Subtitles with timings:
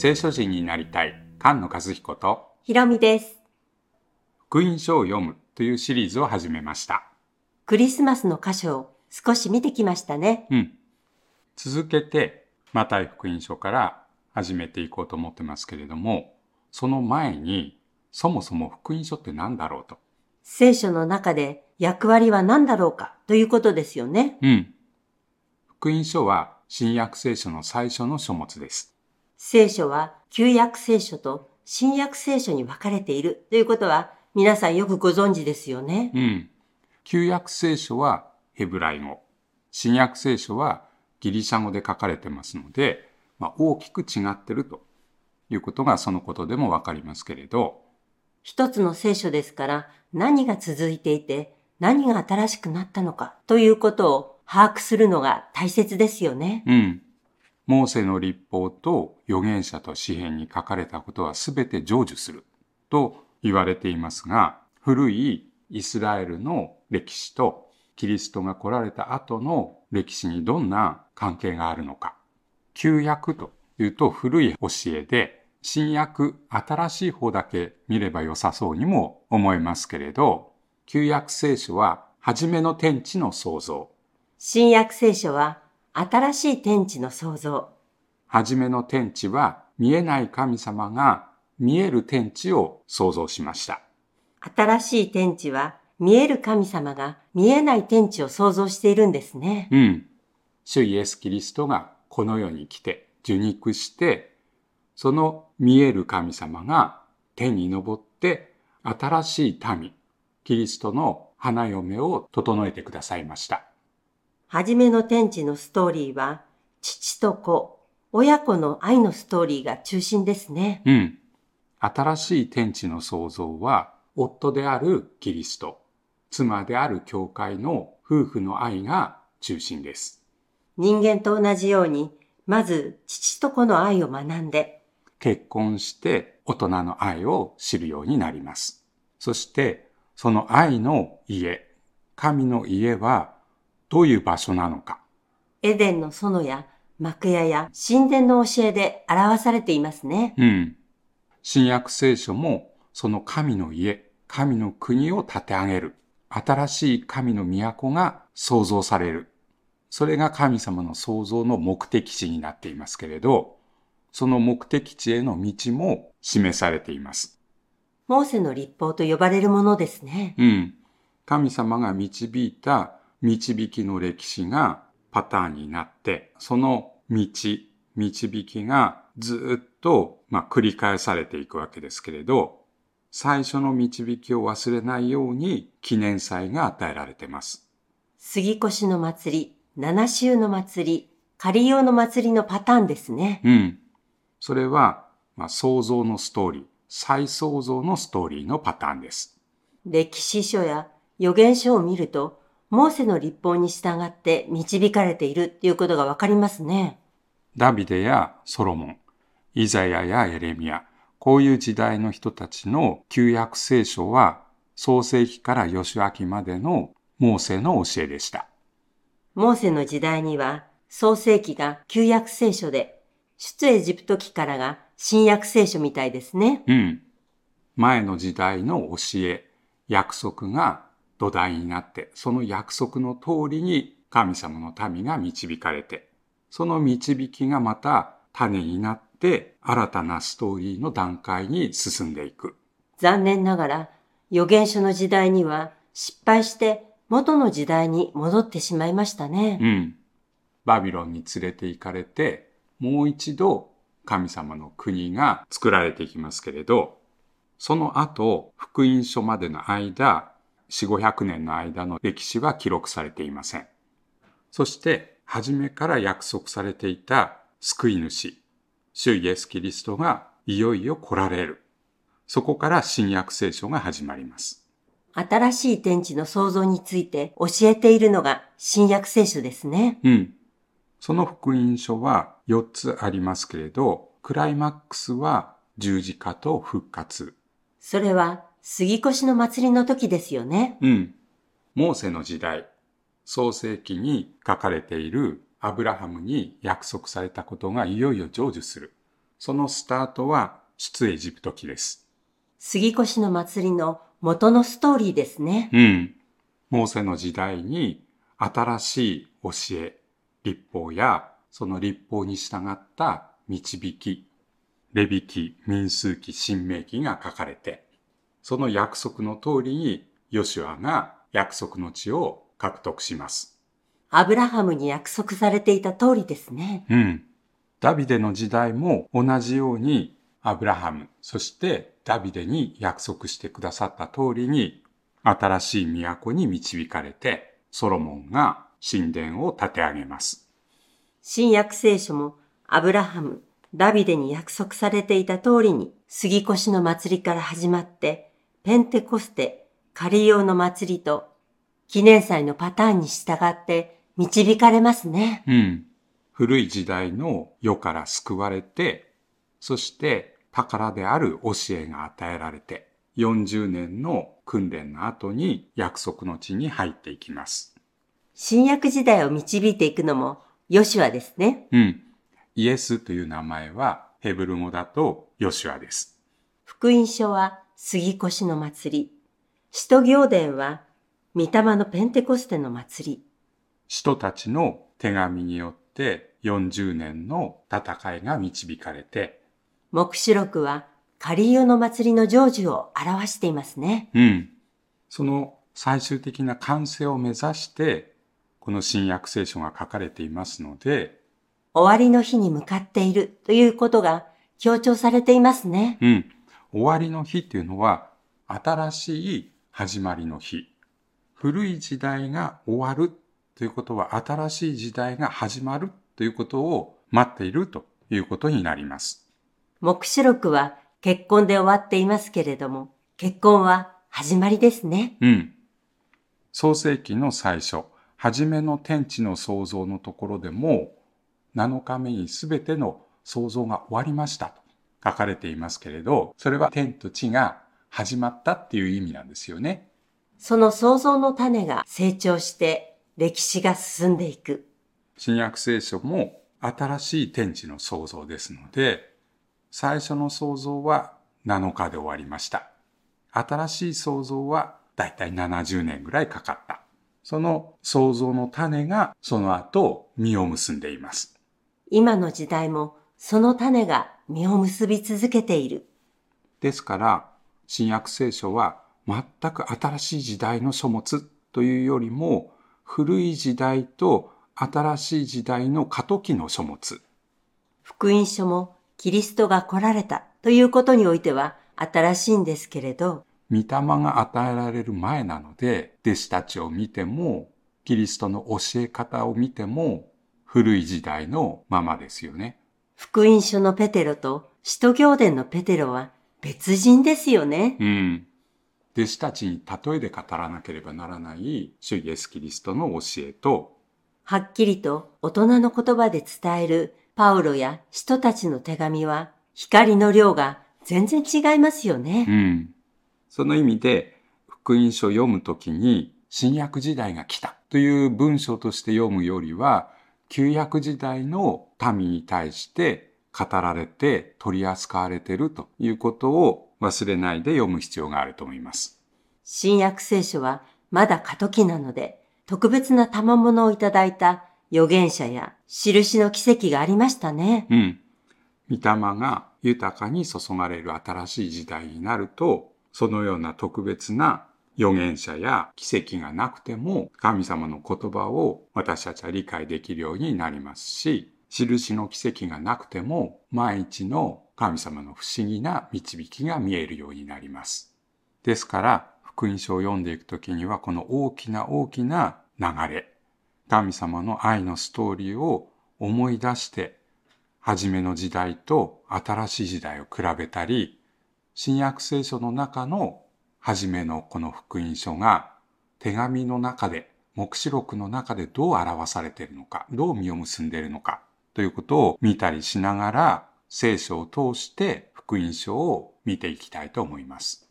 [0.00, 3.36] 聖書人になりたい菅野和彦とひろみです。
[4.46, 7.10] 福音書を読むというシリーズを始めました。
[7.66, 10.46] クリスマスの箇所を少し見てきましたね。
[10.52, 10.72] うん。
[11.56, 16.32] 続けて、マタイ福音書から始めていこうと思ってますけれども、
[16.70, 17.76] その前に、
[18.12, 19.98] そもそも福音書って何だろうと。
[20.44, 24.38] 聖書の中で役割は何だろうかということですよね。
[24.42, 24.74] うん。
[25.66, 28.94] 福音書は新約聖書の最初の書物です。
[29.38, 36.10] 聖書は旧約聖書と新約聖書に分かれているということは皆さんよくご存知ですよね。
[36.12, 36.50] うん。
[37.04, 39.22] 旧約聖書はヘブライ語。
[39.70, 40.84] 新約聖書は
[41.20, 44.82] ギリシャ語で書かれてますので、まあ、大きく違ってると
[45.50, 47.80] いうことがそのことでもわかりますけれど、
[48.42, 56.64] 一つの聖書ですから何が続いていて何が新しくなったのかということを把握するのが大切ですよね。
[56.66, 57.02] うん。
[57.68, 62.46] モーセの立法と預言者と詩篇に書かれたことはすべて成就する
[62.88, 72.16] と言われていますが、古いイスラエルの歴史とキリストが来られた後の歴史にどんな関係があるのか。
[72.72, 80.52] 旧約というと古い教えで、新約、新しい方だけ見れば良さそうにも思えますけれど、
[80.86, 83.90] 旧約聖書は初めの天地の創造、
[84.38, 85.67] 新約聖書は
[86.00, 87.70] 新しい天地の創造。
[88.28, 93.82] 初めの天地は見えない神様が見える天地を創造しました。
[94.40, 99.68] 新しい天地は見える神様が見えない天地を創造しているんですね。
[99.72, 100.06] うん。
[100.64, 104.36] 主イエス・キリストがこの世に来て受肉して、
[104.94, 107.00] その見える神様が
[107.34, 108.54] 天に昇って
[108.84, 109.92] 新しい民、
[110.44, 113.67] キリストの花嫁を整えてくださいました。
[114.50, 116.40] はじめの天地のストーリーは
[116.80, 117.80] 父と子、
[118.12, 120.80] 親子の愛のストーリーが中心ですね。
[120.86, 121.18] うん。
[121.78, 125.82] 新しい天地の創造は、夫であるキリスト、
[126.30, 130.24] 妻である教会の夫婦の愛が中心です。
[130.78, 132.10] 人間と同じように、
[132.46, 134.82] まず父と子の愛を学んで、
[135.18, 138.82] 結婚して大人の愛を知るようになります。
[139.18, 141.68] そして、その愛の家、
[142.16, 143.37] 神の家は
[143.88, 145.00] どういう場所なのか。
[145.62, 146.66] エデンの園や
[146.98, 150.34] 幕屋や神殿の教えで表されていますね。
[150.36, 150.76] うん。
[151.42, 155.94] 新約聖書もその神の家、神の国を建て上げる。
[156.28, 159.28] 新しい神の都が創造される。
[159.90, 163.56] それが神様の創造の目的地になっていますけれど、
[164.12, 167.40] その目的地への道も示されています。
[168.08, 170.34] モーセの立法と呼ばれるものですね。
[170.38, 170.74] うん。
[171.24, 177.26] 神様が導いた導きの歴史がパターンになって、その道、
[177.96, 182.58] 導きがずっと、まあ、繰り返されていくわけですけれど、
[183.10, 187.68] 最初の導きを忘れないように記念祭が与えられています。
[188.18, 193.40] 杉越の祭り、七週の祭り、仮用の祭りのパターンですね。
[193.44, 193.78] うん。
[194.40, 195.06] それは、
[195.36, 199.40] まあ、創造のストーリー、再創造のストーリーのパターンです。
[199.86, 202.40] 歴史書や預言書を見ると、
[202.70, 206.98] モーセの立法に従って導かれているっていうことがわかりますね。
[207.56, 208.96] ダビデやソロモン、
[209.54, 210.84] イザヤやエレミア、
[211.18, 214.42] こういう時代の人たちの旧約聖書は
[214.76, 218.48] 創世記から義明までのモーセの教えでした。
[219.34, 223.02] モーセの時代には創世記が旧約聖書で、
[223.38, 226.62] 出エジプト記からが新約聖書みたいですね。
[226.66, 227.02] うん。
[227.76, 229.48] 前の時代の教え、
[229.88, 230.87] 約束が
[231.18, 236.08] 土台になって、その約束の通りに神様の民が導かれて、
[236.50, 242.56] その導きがまた種になって新たなストーリーの段階に進んでいく。
[242.98, 243.90] 残念ながら
[244.30, 249.58] 預言書の時代には失敗して元の時代に戻ってしまいましたね。
[249.60, 249.96] うん。
[250.64, 253.70] バビロンに連れて行かれて、もう一度
[254.04, 256.98] 神様の国が作られていきますけれど、
[257.58, 260.30] その後、福音書までの間、
[260.68, 263.66] 四五百年の間の歴史は記録されていません。
[264.50, 268.38] そして、初めから約束されていた救い主、
[268.94, 271.62] 主イエス・キリストがいよいよ来られる。
[272.26, 274.66] そこから新約聖書が始まります。
[275.12, 279.98] 新しい天地の創造について教えているのが新約聖書ですね。
[280.04, 280.34] うん。
[281.00, 287.34] その福音書は4つありますけれど、クライマックスは十字架と復活。
[287.80, 290.76] それは杉越の祭りの時ですよね。
[290.82, 291.14] うん。
[291.74, 292.68] モーセの時代、
[293.24, 298.92] 創世記に書かれているアブラハムに約束されたことがいよいよ成就する。
[299.38, 302.06] そのスタートは出エジプト記です。
[302.58, 305.70] 杉越の祭りの元のストーリーですね。
[305.72, 306.14] うん。
[306.68, 308.04] モーセの時代に
[308.36, 309.98] 新しい教え、
[310.44, 314.28] 立法やその立法に従った導き、
[314.92, 317.87] レビ記、民数記、新明記が書かれて、
[318.42, 323.58] その約束の通りにヨシュアが約束の地を獲得します。
[324.10, 326.86] アブラハムに約束されていた通りですね。
[326.88, 327.24] うん。
[327.80, 334.82] ダビデの時代も同じようにアブラハム、そしてダビデに約束してくださった通りに
[335.22, 340.48] 新しい都に導かれてソロモンが神殿を建て上げます。
[341.22, 342.36] 新約聖書も
[342.66, 343.42] アブラハム、
[343.74, 348.27] ダビデに約束されていた通りに杉越の祭りから始まって
[348.68, 351.32] ペンテコステ、カリオの祭りと
[351.86, 355.42] 記念祭のパターンに従って導かれますね。
[355.46, 355.86] うん。
[356.32, 359.10] 古い時代の世から救われて、
[359.58, 367.74] そして宝である教えが与えられて、40年の訓練の後に約束の地に入っていきます。
[368.34, 371.68] 新約時代を導いていくのもヨシュアですね。
[371.72, 372.02] うん。
[372.54, 376.20] イエスという名前はヘブル語だとヨシュアです。
[376.66, 379.12] 福音書は杉越の祭り。
[379.70, 380.82] 使徒行伝は
[381.36, 383.22] 御霊のペンテコステの祭り。
[383.86, 389.40] 使徒たちの手紙によって40年の戦いが導かれて、
[389.92, 390.86] 目視録は
[391.20, 394.10] カリオの祭りの成就を表していますね。
[394.12, 394.50] うん。
[395.08, 398.12] その最終的な完成を目指して、
[398.58, 401.20] この新約聖書が書かれていますので、
[401.74, 404.26] 終わりの日に向かっているということが
[404.58, 405.98] 強調されていますね。
[406.00, 406.32] うん。
[406.70, 408.10] 終わりの日っていうのは、
[408.46, 410.68] 新しい始まりの日。
[411.34, 413.12] 古い時代が終わる
[413.54, 419.30] ということは、新しい時代が始まるということを待っているということになります。
[419.80, 425.16] 目視録は結婚で終わっていますけれども、結婚は始まりですね。
[425.20, 425.54] うん。
[426.52, 427.84] 創世記の最初、
[428.16, 430.92] 初めの天地の創造のところでも、
[431.56, 434.67] 7日目にすべての創造が終わりましたと
[435.04, 439.88] 書かれていますけれど、それは天と地が始まったっていう意味なんですよね。
[440.38, 444.68] その創造の種が成長して歴史が進んでいく。
[445.16, 449.14] 新約聖書も新しい天地の創造ですので、
[449.70, 451.14] 最初の創造は
[451.46, 452.70] 7日で終わりました。
[453.32, 456.82] 新しい創造はだいたい70年ぐらいかかった。
[457.22, 461.38] その創造の種がその後実を結んでいます。
[461.90, 465.88] 今の時代もその種が実を結び続けている。
[466.60, 467.30] ですから、
[467.66, 471.20] 新約聖書は全く新しい時代の書物
[471.52, 472.52] というよりも、
[472.82, 477.00] 古い時代と新しい時代の過渡期の書物。
[477.82, 487.50] 福音書もキリストが来られたということにおいては新しいんですけれど、御霊が与えられる前なので、弟子たちを見ても、
[487.84, 490.12] キリストの教え方を見ても、
[490.44, 492.58] 古い時代のままですよね。
[492.98, 496.10] 福音書のペテロと使徒行伝のペテロは
[496.40, 497.76] 別人ですよね。
[497.78, 498.26] うん。
[498.96, 503.78] 弟子たちに例えで語らなければならない主イエス・キリストの教えと、
[504.24, 512.24] はっきりと大人の言葉で伝えるパウロや使徒たちの手紙は光の量が全然違いますようね。
[512.24, 512.70] ん。
[513.28, 519.92] その意味で、福音書を読むときに、新約時代が来たという文章として読むよりは、
[520.28, 529.00] 旧約時代の民に対して語られて取り扱われているということを忘れないで読む必要があると思います。
[529.44, 537.66] 新約聖書はまだ過渡期なので、特別な賜物をいただいた預言者や印の奇跡がありましたね。
[537.70, 538.00] うん。
[538.70, 538.80] 御霊
[539.18, 544.46] が豊かに注がれる新しい時代になると、そのような特別な
[544.78, 557.92] 預言者や奇跡がなくても神様の言葉を私たちは理解できるようになりますし、印の奇跡がなくても毎日の神様の不思議な導きが見えるようになります。
[558.44, 563.12] ですから、福音書を読んでいくときにはこの大きな大きな流れ、
[563.68, 566.98] 神様の愛のストーリーを思い出して
[567.60, 571.00] 初めの時代と新しい時代を比べたり、
[571.54, 573.22] 新約聖書の中の
[573.60, 575.52] 初めのこの福音書が
[575.98, 581.22] 手紙の中で、黙示録の中でどう表されているのか、どう実を結んでいるのか
[581.54, 587.68] ということを見たりしながら、聖書を通して福音書を見ていきたいと思います。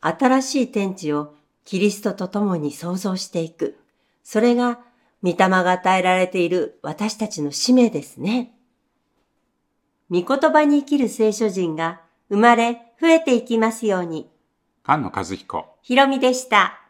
[0.00, 3.78] 新しい天地をキリストと共に創造していく。
[4.24, 4.80] それが
[5.22, 8.52] 御霊が与えられている私たちの使命ですね。
[10.10, 14.31] 御言葉に生きる聖書人が生まれ増えていきますように。
[14.84, 16.80] 菅野和彦ひろみでした。